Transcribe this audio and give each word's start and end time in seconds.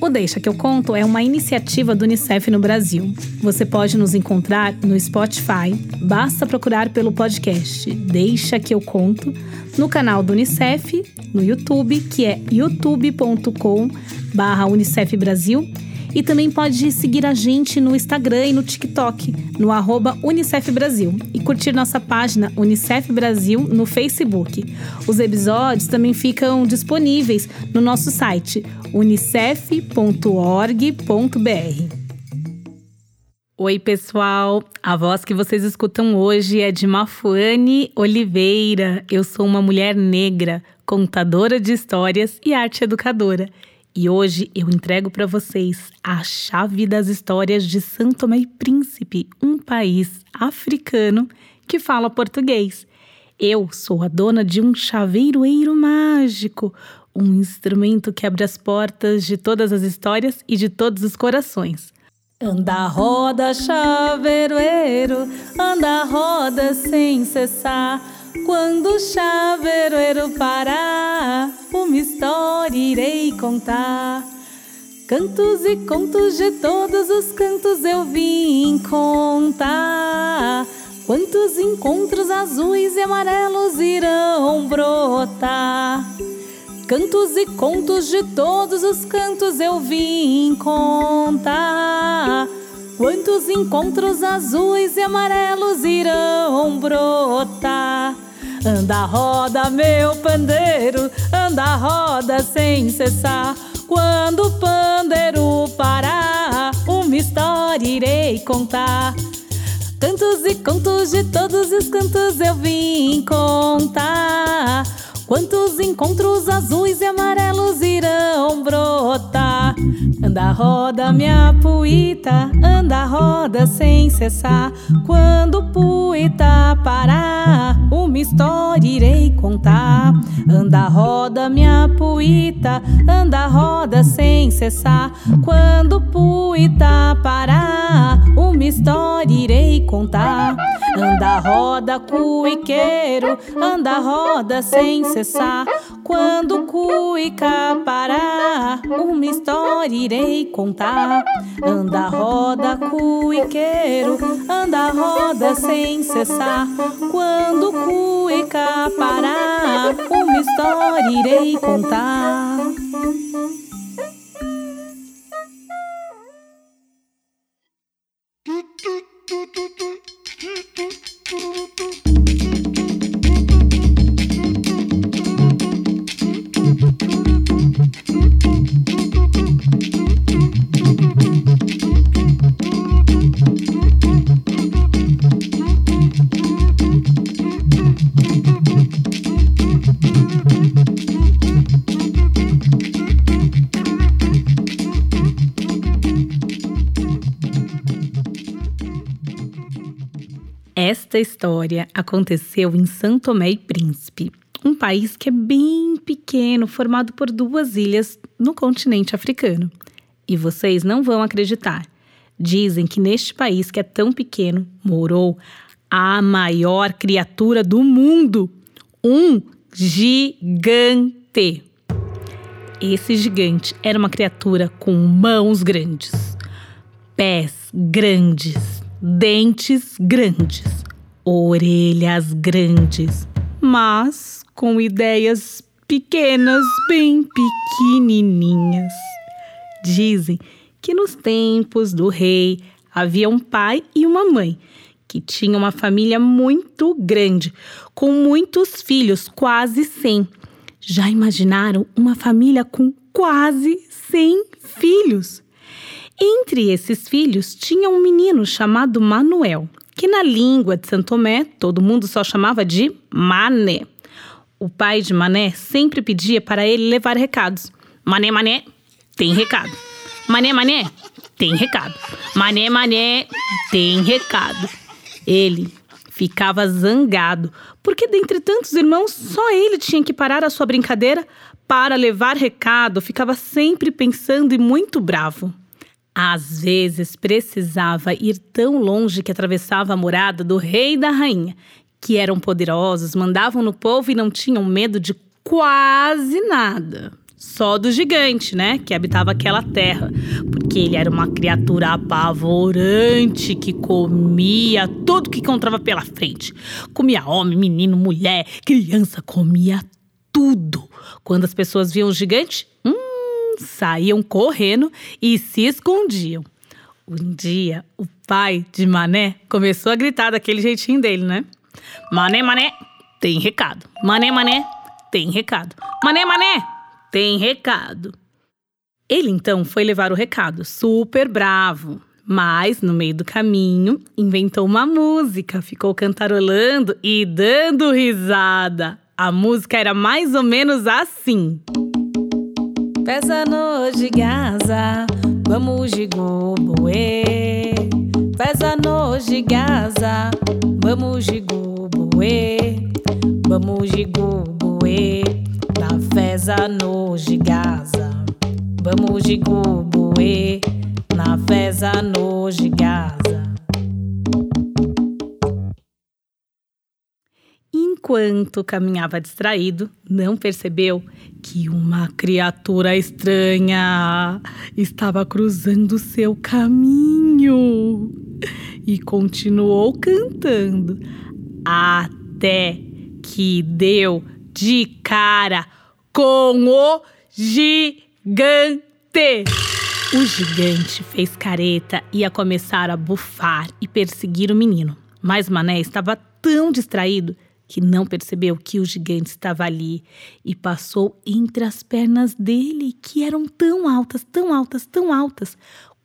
O 0.00 0.08
Deixa 0.08 0.40
que 0.40 0.48
eu 0.48 0.54
conto 0.54 0.96
é 0.96 1.04
uma 1.04 1.22
iniciativa 1.22 1.94
do 1.94 2.04
Unicef 2.04 2.50
no 2.50 2.58
Brasil. 2.58 3.12
Você 3.42 3.66
pode 3.66 3.98
nos 3.98 4.14
encontrar 4.14 4.72
no 4.82 4.98
Spotify, 4.98 5.74
basta 6.00 6.46
procurar 6.46 6.88
pelo 6.88 7.12
podcast 7.12 7.92
Deixa 7.92 8.58
que 8.58 8.72
eu 8.72 8.80
conto, 8.80 9.30
no 9.76 9.90
canal 9.90 10.22
do 10.22 10.32
Unicef, 10.32 11.02
no 11.34 11.44
YouTube, 11.44 12.00
que 12.00 12.24
é 12.24 12.40
youtube.com/unicef 12.50 15.16
Brasil, 15.18 15.70
e 16.14 16.22
também 16.22 16.50
pode 16.50 16.90
seguir 16.92 17.24
a 17.24 17.34
gente 17.34 17.80
no 17.80 17.94
Instagram 17.94 18.46
e 18.46 18.52
no 18.52 18.62
TikTok, 18.62 19.34
no 19.58 19.70
arroba 19.70 20.18
Unicef 20.22 20.70
Brasil, 20.70 21.16
e 21.32 21.40
curtir 21.40 21.72
nossa 21.72 22.00
página 22.00 22.52
Unicef 22.56 23.12
Brasil 23.12 23.60
no 23.60 23.86
Facebook. 23.86 24.64
Os 25.06 25.18
episódios 25.18 25.86
também 25.86 26.12
ficam 26.12 26.66
disponíveis 26.66 27.48
no 27.72 27.80
nosso 27.80 28.10
site 28.10 28.64
unicef.org.br. 28.92 29.60
Oi, 33.62 33.78
pessoal! 33.78 34.62
A 34.82 34.96
voz 34.96 35.22
que 35.22 35.34
vocês 35.34 35.62
escutam 35.62 36.16
hoje 36.16 36.60
é 36.60 36.72
de 36.72 36.86
Mafuane 36.86 37.92
Oliveira. 37.94 39.04
Eu 39.10 39.22
sou 39.22 39.44
uma 39.44 39.60
mulher 39.60 39.94
negra, 39.94 40.62
contadora 40.86 41.60
de 41.60 41.74
histórias 41.74 42.40
e 42.42 42.54
arte 42.54 42.84
educadora. 42.84 43.50
E 43.94 44.08
hoje 44.08 44.50
eu 44.54 44.68
entrego 44.70 45.10
para 45.10 45.26
vocês 45.26 45.90
a 46.02 46.22
chave 46.22 46.86
das 46.86 47.08
histórias 47.08 47.64
de 47.66 47.80
São 47.80 48.10
Tomé 48.10 48.38
e 48.38 48.46
Príncipe, 48.46 49.28
um 49.42 49.58
país 49.58 50.24
africano 50.32 51.28
que 51.66 51.80
fala 51.80 52.08
português. 52.08 52.86
Eu 53.38 53.68
sou 53.72 54.02
a 54.04 54.08
dona 54.08 54.44
de 54.44 54.60
um 54.60 54.74
chaveiroeiro 54.74 55.74
mágico, 55.74 56.72
um 57.14 57.34
instrumento 57.34 58.12
que 58.12 58.26
abre 58.26 58.44
as 58.44 58.56
portas 58.56 59.24
de 59.26 59.36
todas 59.36 59.72
as 59.72 59.82
histórias 59.82 60.44
e 60.46 60.56
de 60.56 60.68
todos 60.68 61.02
os 61.02 61.16
corações. 61.16 61.92
Anda, 62.40 62.86
roda, 62.86 63.52
chaveiroeiro, 63.52 65.28
anda, 65.58 66.04
roda 66.04 66.74
sem 66.74 67.24
cessar. 67.24 68.00
Quando 68.46 68.86
o 68.86 69.00
chaveiroeiro 69.00 70.30
parar, 70.38 71.49
história 72.20 72.76
irei 72.76 73.32
contar. 73.32 74.22
Cantos 75.08 75.64
e 75.64 75.74
contos 75.74 76.36
de 76.36 76.50
todos 76.50 77.08
os 77.08 77.32
cantos 77.32 77.82
eu 77.82 78.04
vim 78.04 78.78
contar. 78.78 80.66
Quantos 81.06 81.58
encontros 81.58 82.30
azuis 82.30 82.94
e 82.94 83.00
amarelos 83.00 83.80
irão 83.80 84.68
brotar? 84.68 86.04
Cantos 86.86 87.38
e 87.38 87.46
contos 87.46 88.08
de 88.08 88.22
todos 88.22 88.82
os 88.82 89.06
cantos 89.06 89.58
eu 89.58 89.80
vim 89.80 90.54
contar. 90.56 92.46
Quantos 92.98 93.48
encontros 93.48 94.22
azuis 94.22 94.94
e 94.94 95.00
amarelos 95.00 95.82
irão 95.84 96.78
brotar? 96.78 98.14
Anda, 98.64 99.06
roda, 99.06 99.70
meu 99.70 100.14
pandeiro, 100.16 101.10
anda, 101.32 101.76
roda 101.76 102.42
sem 102.42 102.90
cessar. 102.90 103.56
Quando 103.88 104.46
o 104.46 104.58
pandeiro 104.58 105.68
parar, 105.78 106.70
uma 106.86 107.16
história 107.16 107.86
irei 107.86 108.38
contar. 108.40 109.14
Cantos 109.98 110.44
e 110.44 110.54
contos 110.56 111.10
de 111.10 111.24
todos 111.24 111.72
os 111.72 111.88
cantos 111.88 112.38
eu 112.40 112.54
vim 112.54 113.24
contar. 113.24 114.84
Quantos 115.26 115.80
encontros 115.80 116.48
azuis 116.48 117.00
e 117.00 117.06
amarelos 117.06 117.60
brotar? 117.78 117.89
Anda, 120.30 120.52
roda, 120.52 121.12
minha 121.12 121.52
puita, 121.60 122.52
anda, 122.62 123.04
roda 123.04 123.66
sem 123.66 124.08
cessar. 124.08 124.70
Quando 125.04 125.58
o 125.58 125.72
puita 125.72 126.78
parar, 126.84 127.76
uma 127.90 128.16
história 128.16 128.86
irei 128.86 129.34
contar. 129.34 130.12
Anda, 130.48 130.86
roda, 130.86 131.48
minha 131.50 131.90
puita, 131.98 132.80
anda, 133.08 133.48
roda 133.48 134.04
sem 134.04 134.52
cessar. 134.52 135.10
Quando 135.42 135.96
o 135.96 136.00
puita 136.00 137.18
parar, 137.24 138.22
uma 138.36 138.62
história 138.62 139.34
irei 139.34 139.84
contar. 139.84 140.56
Anda, 140.96 141.40
roda, 141.40 141.98
cuiqueiro, 141.98 143.36
anda, 143.60 143.98
roda 143.98 144.62
sem 144.62 145.02
cessar. 145.02 145.66
Quando 146.04 146.66
cuica 146.66 147.76
parar, 147.84 148.80
uma 148.84 149.26
história 149.26 149.94
irei 149.94 150.19
contar. 150.46 151.24
Anda, 151.62 152.08
roda, 152.08 152.76
cuiqueiro, 152.76 154.18
anda, 154.48 154.90
roda 154.90 155.54
sem 155.54 156.02
cessar. 156.02 156.66
Quando 157.10 157.72
cuica 157.72 158.90
parar, 158.98 159.94
uma 160.10 160.40
história 160.40 161.10
irei 161.20 161.58
contar. 161.58 162.58
Esta 200.82 201.18
história 201.18 201.86
aconteceu 201.92 202.74
em 202.74 202.86
São 202.86 203.18
Tomé 203.18 203.50
e 203.50 203.56
Príncipe, 203.58 204.32
um 204.64 204.74
país 204.74 205.16
que 205.16 205.28
é 205.28 205.32
bem 205.32 205.96
pequeno, 205.96 206.66
formado 206.66 207.12
por 207.12 207.30
duas 207.30 207.76
ilhas 207.76 208.18
no 208.38 208.54
continente 208.54 209.14
africano. 209.14 209.70
E 210.26 210.36
vocês 210.36 210.82
não 210.82 211.02
vão 211.02 211.22
acreditar. 211.22 211.84
Dizem 212.38 212.86
que 212.86 212.98
neste 212.98 213.34
país 213.34 213.70
que 213.70 213.78
é 213.78 213.82
tão 213.82 214.10
pequeno 214.10 214.66
morou 214.82 215.36
a 215.90 216.22
maior 216.22 216.92
criatura 216.92 217.64
do 217.64 217.82
mundo, 217.82 218.48
um 219.02 219.42
gigante. 219.74 221.64
Esse 222.80 223.16
gigante 223.16 223.74
era 223.82 223.98
uma 223.98 224.08
criatura 224.08 224.68
com 224.78 224.92
mãos 224.92 225.62
grandes, 225.62 226.36
pés 227.16 227.52
grandes, 227.74 228.82
dentes 229.02 229.96
grandes, 230.00 230.84
orelhas 231.24 232.32
grandes, 232.32 233.28
mas 233.60 234.42
com 234.54 234.80
ideias 234.80 235.62
pequenas, 235.86 236.64
bem 236.88 237.24
pequenininhas. 237.24 238.92
Dizem 239.84 240.38
que 240.80 240.94
nos 240.94 241.14
tempos 241.14 241.92
do 241.92 242.08
rei 242.08 242.60
havia 242.94 243.28
um 243.28 243.38
pai 243.38 243.82
e 243.94 244.06
uma 244.06 244.30
mãe 244.30 244.58
que 245.10 245.20
tinham 245.20 245.58
uma 245.58 245.72
família 245.72 246.20
muito 246.20 246.94
grande, 246.96 247.52
com 247.96 248.12
muitos 248.12 248.80
filhos, 248.80 249.28
quase 249.28 249.82
100. 249.82 250.28
Já 250.80 251.10
imaginaram 251.10 251.84
uma 251.96 252.14
família 252.14 252.64
com 252.64 252.94
quase 253.12 253.76
100 254.08 254.44
filhos? 254.60 255.42
Entre 256.20 256.70
esses 256.70 257.08
filhos 257.08 257.56
tinha 257.56 257.90
um 257.90 258.00
menino 258.00 258.46
chamado 258.46 259.00
Manuel, 259.00 259.68
que 259.96 260.06
na 260.06 260.22
língua 260.22 260.76
de 260.76 260.86
Santo 260.86 261.06
Tomé 261.06 261.44
todo 261.58 261.82
mundo 261.82 262.06
só 262.06 262.22
chamava 262.22 262.64
de 262.64 262.94
Mané. 263.12 263.80
O 264.60 264.68
pai 264.68 265.02
de 265.02 265.12
Mané 265.12 265.50
sempre 265.50 266.02
pedia 266.02 266.40
para 266.40 266.64
ele 266.64 266.88
levar 266.88 267.16
recados. 267.16 267.72
Mané, 268.04 268.30
Mané, 268.30 268.62
tem 269.16 269.34
recado. 269.34 269.72
Mané, 270.28 270.52
Mané, 270.52 270.88
tem 271.36 271.56
recado. 271.56 271.94
Mané, 272.36 272.70
Mané, 272.70 273.26
tem 273.72 274.02
recado. 274.02 274.79
Ele 275.26 275.72
ficava 276.10 276.68
zangado 276.68 277.52
porque 277.82 278.06
dentre 278.06 278.40
tantos 278.40 278.72
irmãos, 278.72 279.12
só 279.12 279.50
ele 279.52 279.78
tinha 279.78 280.04
que 280.04 280.12
parar 280.12 280.44
a 280.44 280.50
sua 280.50 280.66
brincadeira 280.66 281.26
para 281.66 281.94
levar 281.94 282.36
recado, 282.36 283.00
ficava 283.00 283.34
sempre 283.34 283.90
pensando 283.90 284.52
e 284.52 284.58
muito 284.58 285.00
bravo. 285.00 285.54
Às 286.14 286.60
vezes 286.60 287.14
precisava 287.14 288.12
ir 288.12 288.38
tão 288.38 288.78
longe 288.78 289.22
que 289.22 289.30
atravessava 289.30 289.92
a 289.92 289.96
morada 289.96 290.42
do 290.42 290.56
rei 290.56 290.94
e 290.94 290.96
da 290.96 291.10
rainha, 291.10 291.56
que 292.00 292.16
eram 292.16 292.40
poderosos, 292.40 293.14
mandavam 293.14 293.62
no 293.62 293.72
povo 293.72 294.10
e 294.10 294.14
não 294.14 294.30
tinham 294.30 294.64
medo 294.64 294.98
de 294.98 295.14
quase 295.44 296.40
nada. 296.42 297.12
Só 297.40 297.78
do 297.78 297.90
gigante, 297.90 298.54
né, 298.54 298.76
que 298.76 298.92
habitava 298.92 299.30
aquela 299.30 299.62
terra, 299.62 300.12
porque 300.52 300.78
ele 300.78 300.94
era 300.94 301.08
uma 301.08 301.26
criatura 301.26 301.94
apavorante 301.94 303.54
que 303.54 303.72
comia 303.72 304.86
tudo 304.86 305.30
que 305.30 305.38
encontrava 305.40 305.78
pela 305.78 306.02
frente. 306.02 306.52
Comia 306.92 307.24
homem, 307.24 307.56
menino, 307.56 307.96
mulher, 307.96 308.46
criança, 308.62 309.22
comia 309.22 309.80
tudo. 310.30 310.86
Quando 311.24 311.44
as 311.44 311.54
pessoas 311.54 311.90
viam 311.90 312.10
o 312.10 312.12
gigante, 312.12 312.68
hum, 312.84 313.54
saíam 313.56 314.22
correndo 314.22 314.92
e 315.22 315.38
se 315.38 315.62
escondiam. 315.62 316.44
Um 317.08 317.34
dia, 317.34 317.86
o 317.96 318.04
pai 318.28 318.66
de 318.70 318.84
Mané 318.84 319.36
começou 319.48 319.90
a 319.90 319.96
gritar 319.96 320.32
daquele 320.32 320.60
jeitinho 320.60 321.00
dele, 321.00 321.24
né? 321.24 321.42
Mané, 322.12 322.42
mané, 322.42 322.74
tem 323.18 323.40
recado. 323.40 323.86
Mané, 324.04 324.30
mané, 324.30 324.62
tem 325.10 325.30
recado. 325.30 325.74
Mané, 326.04 326.26
mané, 326.26 326.79
tem 327.10 327.38
recado. 327.38 328.12
Ele 329.08 329.30
então 329.30 329.64
foi 329.64 329.84
levar 329.84 330.12
o 330.12 330.14
recado, 330.14 330.64
super 330.64 331.28
bravo. 331.28 332.00
Mas, 332.24 332.80
no 332.80 332.92
meio 332.92 333.14
do 333.14 333.24
caminho, 333.24 333.98
inventou 334.16 334.64
uma 334.64 334.86
música, 334.86 335.60
ficou 335.60 335.92
cantarolando 335.94 336.96
e 337.02 337.26
dando 337.26 337.90
risada. 337.90 338.98
A 339.16 339.32
música 339.32 339.76
era 339.76 339.92
mais 339.92 340.34
ou 340.34 340.42
menos 340.42 340.86
assim. 340.86 341.60
Pesa 343.04 343.44
no 343.44 343.90
de 343.90 344.08
Gaza, 344.10 345.06
vamos 345.48 345.90
de 345.90 346.06
goboê. 346.06 347.74
Pesa 348.38 348.76
no 348.76 349.18
de 349.18 349.42
Gaza, 349.42 350.30
vamos 350.80 351.24
de 351.24 351.40
goboê. 351.40 352.90
Vamos 353.50 353.90
de 353.90 354.04
goboê, 354.04 355.22
feza 356.50 356.68
no 356.68 357.16
de 357.16 357.36
Gaza. 357.36 358.10
Vamos 358.82 359.22
de 359.22 359.36
goboê, 359.36 360.60
na 361.14 361.38
feza 361.38 361.92
de 362.50 362.68
Gaza. 362.70 363.54
Enquanto 367.72 368.64
caminhava 368.64 369.20
distraído, 369.20 369.88
não 370.08 370.36
percebeu 370.36 371.04
que 371.40 371.68
uma 371.68 372.08
criatura 372.16 372.96
estranha 372.96 374.40
estava 374.76 375.24
cruzando 375.24 376.00
seu 376.00 376.34
caminho 376.34 378.10
e 378.84 378.98
continuou 378.98 379.92
cantando 379.92 380.98
até 381.64 382.76
que 383.22 383.62
deu 383.62 384.24
de 384.52 384.86
cara 385.04 385.64
com 386.12 386.66
o 386.66 387.02
gigante. 387.30 388.04
O 390.12 390.24
gigante 390.24 391.04
fez 391.04 391.36
careta 391.36 392.02
e 392.12 392.18
ia 392.18 392.30
começar 392.30 392.90
a 392.90 392.96
bufar 392.96 393.68
e 393.80 393.86
perseguir 393.86 394.50
o 394.50 394.56
menino. 394.56 394.96
Mas 395.22 395.48
Mané 395.48 395.78
estava 395.78 396.16
tão 396.16 396.72
distraído 396.72 397.36
que 397.68 397.80
não 397.80 398.04
percebeu 398.04 398.56
que 398.56 398.80
o 398.80 398.84
gigante 398.84 399.30
estava 399.30 399.62
ali 399.62 400.02
e 400.44 400.56
passou 400.56 401.20
entre 401.24 401.62
as 401.62 401.84
pernas 401.84 402.34
dele, 402.34 402.96
que 403.00 403.22
eram 403.22 403.46
tão 403.46 403.88
altas, 403.88 404.26
tão 404.32 404.52
altas, 404.52 404.84
tão 404.84 405.12
altas, 405.12 405.56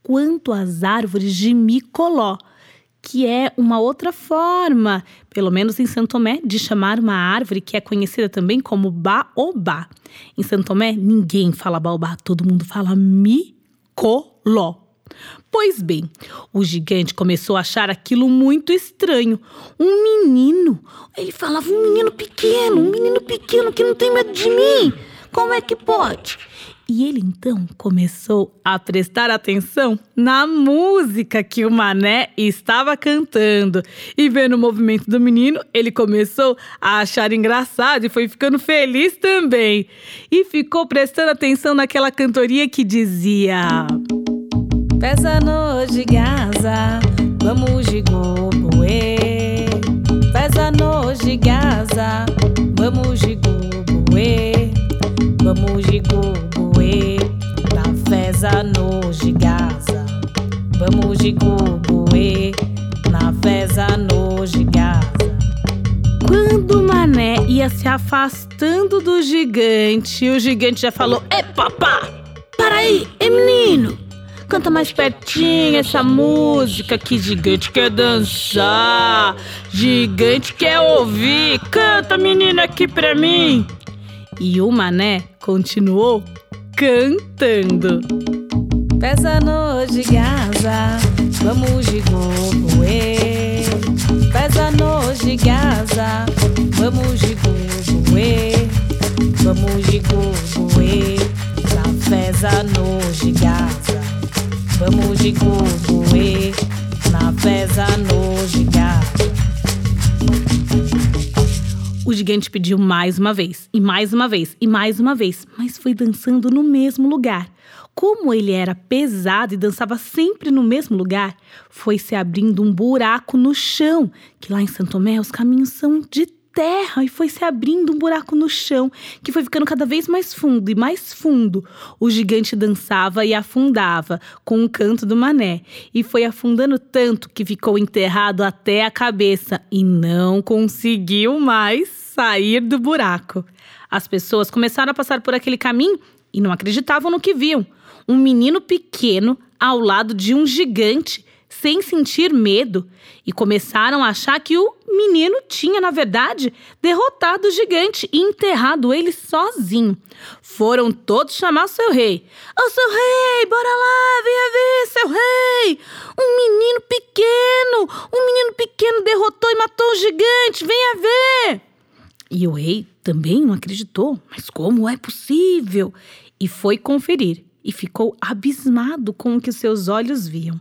quanto 0.03 0.53
as 0.53 0.83
árvores 0.83 1.33
de 1.33 1.55
Micoló, 1.55 2.37
que 3.05 3.27
é 3.27 3.53
uma 3.55 3.79
outra 3.79 4.11
forma, 4.11 5.03
pelo 5.29 5.51
menos 5.51 5.79
em 5.79 5.85
Santo 5.85 6.13
Tomé, 6.13 6.39
de 6.43 6.57
chamar 6.57 6.99
uma 6.99 7.13
árvore 7.13 7.61
que 7.61 7.77
é 7.77 7.79
conhecida 7.79 8.27
também 8.27 8.59
como 8.59 8.89
baobá. 8.89 9.87
Em 10.35 10.41
Santo 10.41 10.65
Tomé, 10.65 10.91
ninguém 10.91 11.51
fala 11.51 11.79
baobá, 11.79 12.17
todo 12.23 12.43
mundo 12.43 12.65
fala 12.65 12.95
micoló. 12.95 14.77
Pois 15.51 15.83
bem, 15.83 16.09
o 16.51 16.63
gigante 16.63 17.13
começou 17.13 17.55
a 17.55 17.59
achar 17.59 17.91
aquilo 17.91 18.27
muito 18.27 18.73
estranho. 18.73 19.39
Um 19.79 20.23
menino, 20.25 20.79
ele 21.15 21.31
falava 21.31 21.69
um 21.69 21.83
menino 21.83 22.11
pequeno, 22.11 22.81
um 22.81 22.89
menino 22.89 23.21
pequeno 23.21 23.71
que 23.71 23.83
não 23.83 23.93
tem 23.93 24.11
medo 24.11 24.33
de 24.33 24.49
mim. 24.49 24.91
Como 25.31 25.53
é 25.53 25.61
que 25.61 25.75
pode? 25.75 26.39
E 26.87 27.05
ele 27.07 27.19
então 27.19 27.65
começou 27.77 28.59
a 28.63 28.77
prestar 28.77 29.31
atenção 29.31 29.97
na 30.15 30.45
música 30.45 31.43
que 31.43 31.65
o 31.65 31.71
Mané 31.71 32.29
estava 32.37 32.95
cantando. 32.95 33.81
E 34.15 34.29
vendo 34.29 34.53
o 34.53 34.57
movimento 34.57 35.09
do 35.09 35.19
menino, 35.19 35.59
ele 35.73 35.91
começou 35.91 36.55
a 36.79 36.99
achar 36.99 37.33
engraçado 37.33 38.05
e 38.05 38.09
foi 38.09 38.27
ficando 38.27 38.59
feliz 38.59 39.17
também. 39.17 39.87
E 40.31 40.45
ficou 40.45 40.87
prestando 40.87 41.31
atenção 41.31 41.73
naquela 41.73 42.11
cantoria 42.11 42.69
que 42.69 42.83
dizia. 42.83 43.87
Pesa 44.99 45.39
no 45.39 45.85
de 45.87 46.05
Gaza, 46.05 46.99
vamos 47.41 47.87
de 47.87 48.01
goboê. 48.01 49.65
Pesa 50.31 50.71
no 50.71 51.13
de 51.15 51.35
Gaza, 51.37 52.25
vamos 52.77 53.19
de 53.19 53.35
goboê. 53.35 53.64
Vamos 55.45 55.83
de 55.83 55.99
goboê, 55.99 57.17
na 57.75 57.83
feza 58.09 58.63
no 58.63 59.13
de. 59.13 60.03
Vamos 60.79 61.19
de 61.19 61.33
goboê, 61.33 62.51
na 63.11 63.31
feza 63.43 63.85
no 63.95 64.43
de 64.43 64.63
Gaza. 64.63 65.37
Quando 66.27 66.81
Mané 66.81 67.35
ia 67.47 67.69
se 67.69 67.87
afastando 67.87 68.99
do 68.99 69.21
gigante, 69.21 70.27
o 70.31 70.39
gigante 70.39 70.81
já 70.81 70.91
falou: 70.91 71.21
Ei, 71.29 71.43
papá! 71.43 72.09
Para 72.57 72.77
aí, 72.77 73.07
é 73.19 73.29
menino! 73.29 73.99
Canta 74.49 74.71
mais 74.71 74.91
pertinho 74.91 75.77
essa 75.77 76.01
música 76.01 76.97
que 76.97 77.19
gigante 77.19 77.71
quer 77.71 77.91
dançar, 77.91 79.35
gigante 79.71 80.55
quer 80.55 80.79
ouvir. 80.79 81.59
Canta, 81.69 82.17
menina, 82.17 82.63
aqui 82.63 82.87
pra 82.87 83.13
mim. 83.13 83.67
E 84.39 84.61
o 84.61 84.71
Mané 84.71 85.23
continuou 85.41 86.23
cantando. 86.75 88.01
Pesa 88.99 89.39
no 89.39 89.85
de 89.85 90.03
Gaza, 90.03 90.97
vamos 91.43 91.85
de 91.85 92.01
goboê. 92.01 93.63
Pesa 94.31 94.71
no 94.71 95.13
de 95.13 95.35
Gaza, 95.37 96.25
vamos 96.75 97.19
de 97.19 97.35
goboê. 97.35 98.53
Vamos 99.43 99.85
de 99.85 99.99
goboê, 99.99 101.17
na 101.75 101.83
feza 102.09 102.63
no 102.63 102.99
de 103.13 103.31
Gaza. 103.31 104.01
Vamos 104.79 105.19
de 105.19 105.31
goboê, 105.31 106.34
gigante 112.25 112.49
pediu 112.49 112.79
mais 112.79 113.19
uma 113.19 113.35
vez, 113.35 113.69
e 113.71 113.79
mais 113.79 114.11
uma 114.11 114.27
vez, 114.27 114.57
e 114.59 114.65
mais 114.65 114.99
uma 114.99 115.13
vez, 115.13 115.45
mas 115.55 115.77
foi 115.77 115.93
dançando 115.93 116.49
no 116.49 116.63
mesmo 116.63 117.07
lugar. 117.07 117.47
Como 117.93 118.33
ele 118.33 118.51
era 118.51 118.73
pesado 118.73 119.53
e 119.53 119.57
dançava 119.57 119.95
sempre 119.95 120.49
no 120.49 120.63
mesmo 120.63 120.97
lugar, 120.97 121.37
foi 121.69 121.99
se 121.99 122.15
abrindo 122.15 122.63
um 122.63 122.73
buraco 122.73 123.37
no 123.37 123.53
chão, 123.53 124.11
que 124.39 124.51
lá 124.51 124.59
em 124.59 124.65
Santo 124.65 124.93
Tomé 124.93 125.19
os 125.19 125.29
caminhos 125.29 125.69
são 125.69 126.01
de 126.09 126.25
terra 126.25 127.03
e 127.03 127.07
foi 127.07 127.29
se 127.29 127.45
abrindo 127.45 127.93
um 127.93 127.99
buraco 127.99 128.35
no 128.35 128.49
chão, 128.49 128.91
que 129.21 129.31
foi 129.31 129.43
ficando 129.43 129.65
cada 129.67 129.85
vez 129.85 130.07
mais 130.07 130.33
fundo 130.33 130.71
e 130.71 130.73
mais 130.73 131.13
fundo. 131.13 131.63
O 131.99 132.09
gigante 132.09 132.55
dançava 132.55 133.23
e 133.23 133.35
afundava 133.35 134.19
com 134.43 134.63
o 134.63 134.69
canto 134.69 135.05
do 135.05 135.15
mané, 135.15 135.61
e 135.93 136.01
foi 136.01 136.25
afundando 136.25 136.79
tanto 136.79 137.29
que 137.29 137.45
ficou 137.45 137.77
enterrado 137.77 138.41
até 138.41 138.83
a 138.83 138.89
cabeça 138.89 139.61
e 139.71 139.83
não 139.83 140.41
conseguiu 140.41 141.39
mais 141.39 142.04
sair 142.15 142.61
do 142.61 142.79
buraco. 142.79 143.45
As 143.91 144.07
pessoas 144.07 144.49
começaram 144.49 144.91
a 144.91 144.93
passar 144.93 145.19
por 145.19 145.33
aquele 145.33 145.57
caminho 145.57 145.99
e 146.33 146.39
não 146.39 146.51
acreditavam 146.51 147.11
no 147.11 147.19
que 147.19 147.33
viam. 147.33 147.67
Um 148.07 148.15
menino 148.15 148.61
pequeno 148.61 149.37
ao 149.59 149.79
lado 149.79 150.13
de 150.13 150.33
um 150.33 150.45
gigante 150.47 151.25
sem 151.49 151.81
sentir 151.81 152.33
medo 152.33 152.89
e 153.25 153.31
começaram 153.31 154.03
a 154.03 154.09
achar 154.09 154.39
que 154.39 154.57
o 154.57 154.73
menino 154.87 155.41
tinha, 155.47 155.81
na 155.81 155.91
verdade, 155.91 156.53
derrotado 156.81 157.47
o 157.47 157.51
gigante 157.51 158.09
e 158.11 158.19
enterrado 158.19 158.93
ele 158.93 159.11
sozinho. 159.11 159.97
Foram 160.41 160.91
todos 160.91 161.35
chamar 161.35 161.67
seu 161.67 161.91
rei. 161.91 162.25
Ô 162.59 162.63
oh, 162.63 162.69
seu 162.69 162.89
rei, 162.89 163.45
bora 163.47 163.69
lá, 163.69 164.21
venha 164.23 164.51
ver, 164.51 164.87
seu 164.91 165.07
rei! 165.09 165.79
Um 166.19 166.37
menino 166.37 166.81
pequeno, 166.81 168.09
um 168.13 168.25
menino 168.25 168.53
pequeno 168.53 169.03
derrotou 169.03 169.49
e 169.51 169.55
matou 169.55 169.91
o 169.91 169.95
gigante, 169.95 170.65
venha 170.65 170.95
ver! 170.95 171.74
E 172.29 172.47
o 172.47 172.51
rei 172.51 172.87
também 173.03 173.45
não 173.45 173.53
acreditou. 173.53 174.19
Mas 174.29 174.49
como 174.49 174.89
é 174.89 174.97
possível? 174.97 175.93
E 176.39 176.47
foi 176.47 176.77
conferir 176.77 177.43
e 177.63 177.71
ficou 177.71 178.15
abismado 178.21 179.11
com 179.11 179.35
o 179.35 179.41
que 179.41 179.51
seus 179.51 179.87
olhos 179.87 180.27
viam. 180.27 180.59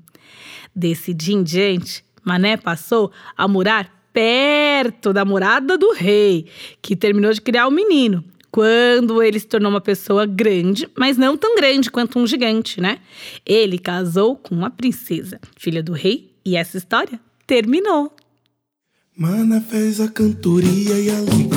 Desse 0.75 1.13
dia 1.13 1.35
em 1.35 1.43
diante, 1.43 2.05
Mané 2.25 2.57
passou 2.57 3.13
a 3.37 3.47
morar 3.47 4.09
perto 4.13 5.13
da 5.13 5.25
morada 5.25 5.77
do 5.77 5.93
rei, 5.93 6.47
que 6.81 6.97
terminou 6.97 7.33
de 7.33 7.41
criar 7.41 7.67
o 7.67 7.71
menino. 7.71 8.25
Quando 8.51 9.21
ele 9.21 9.39
se 9.39 9.47
tornou 9.47 9.69
uma 9.69 9.81
pessoa 9.81 10.25
grande, 10.25 10.89
mas 10.97 11.19
não 11.19 11.37
tão 11.37 11.57
grande 11.57 11.91
quanto 11.91 12.19
um 12.19 12.27
gigante, 12.27 12.81
né? 12.81 13.01
Ele 13.45 13.79
casou 13.79 14.37
com 14.37 14.55
uma 14.55 14.71
princesa, 14.71 15.41
filha 15.57 15.83
do 15.83 15.93
rei, 15.93 16.33
e 16.45 16.57
essa 16.57 16.79
história 16.79 17.19
terminou. 17.47 18.15
Mana 19.17 19.61
fez 19.61 20.01
a 20.01 20.09
cantoria 20.09 20.99
e 20.99 21.11
alegrou 21.11 21.54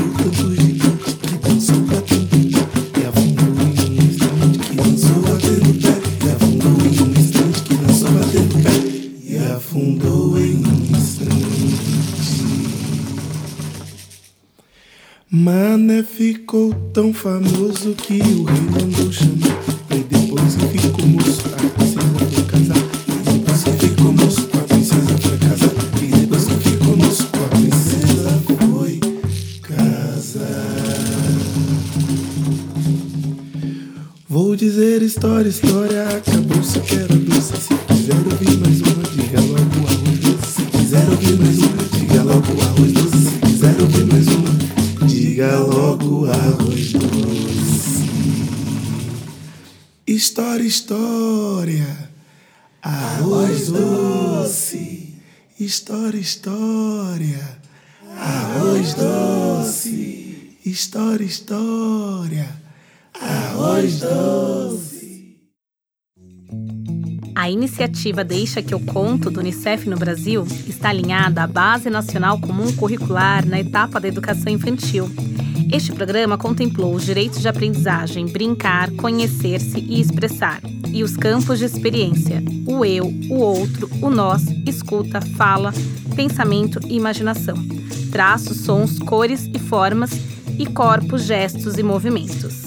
Mané 15.29 16.03
ficou 16.03 16.73
tão 16.91 17.13
famoso 17.13 17.93
que 17.93 18.13
o 18.13 18.43
rei 18.43 18.61
mandou 18.61 19.11
chamar 19.11 19.76
história, 35.17 35.49
história 35.49 36.03
acabou 36.09 36.63
se 36.63 36.79
quero 36.81 37.15
doce. 37.17 37.57
Se 37.57 37.73
quiser 37.87 38.17
ouvir 38.17 38.57
mais 38.59 38.81
uma, 38.81 39.03
diga 39.03 39.41
logo 39.41 39.87
arroz 39.87 40.19
doce. 40.19 40.51
Se 40.51 40.61
quiser 40.65 41.09
ouvir 41.09 41.39
mais 41.39 41.57
uma, 41.57 41.83
diga 41.97 42.23
logo 42.23 42.61
arroz 42.61 42.93
doce. 42.93 43.17
Se 43.17 43.39
quiser 43.39 43.81
ouvir 43.81 44.05
mais 44.05 44.27
uma, 44.27 45.07
diga 45.07 45.57
logo 45.59 46.25
arroz 46.27 46.93
doce. 46.93 48.09
História, 50.05 50.63
história, 50.63 52.09
arroz 52.83 53.67
doce. 53.69 55.15
História, 55.59 56.19
história, 56.19 57.57
arroz 58.15 58.93
doce. 58.93 60.53
História, 60.63 61.25
história, 61.25 62.55
arroz 63.19 63.99
doce. 63.99 64.86
A 67.47 67.49
iniciativa 67.49 68.25
Deixa 68.25 68.61
que 68.61 68.73
eu 68.73 68.79
conto 68.81 69.31
do 69.31 69.39
Unicef 69.39 69.87
no 69.87 69.95
Brasil 69.95 70.45
está 70.67 70.89
alinhada 70.89 71.43
à 71.43 71.47
Base 71.47 71.89
Nacional 71.89 72.37
Comum 72.41 72.75
Curricular 72.75 73.47
na 73.47 73.57
etapa 73.57 74.01
da 74.01 74.07
educação 74.09 74.51
infantil. 74.51 75.09
Este 75.71 75.93
programa 75.93 76.37
contemplou 76.37 76.93
os 76.93 77.05
direitos 77.05 77.39
de 77.39 77.47
aprendizagem, 77.47 78.25
brincar, 78.25 78.91
conhecer-se 78.91 79.79
e 79.79 80.01
expressar, 80.01 80.59
e 80.91 81.05
os 81.05 81.15
campos 81.15 81.59
de 81.59 81.63
experiência: 81.63 82.43
o 82.65 82.83
eu, 82.83 83.05
o 83.29 83.35
outro, 83.35 83.89
o 84.01 84.09
nós, 84.09 84.43
escuta, 84.65 85.21
fala, 85.21 85.73
pensamento 86.17 86.81
e 86.85 86.97
imaginação, 86.97 87.55
traços, 88.11 88.57
sons, 88.57 88.99
cores 88.99 89.49
e 89.53 89.57
formas, 89.57 90.11
e 90.59 90.65
corpos, 90.65 91.23
gestos 91.23 91.77
e 91.77 91.83
movimentos. 91.83 92.66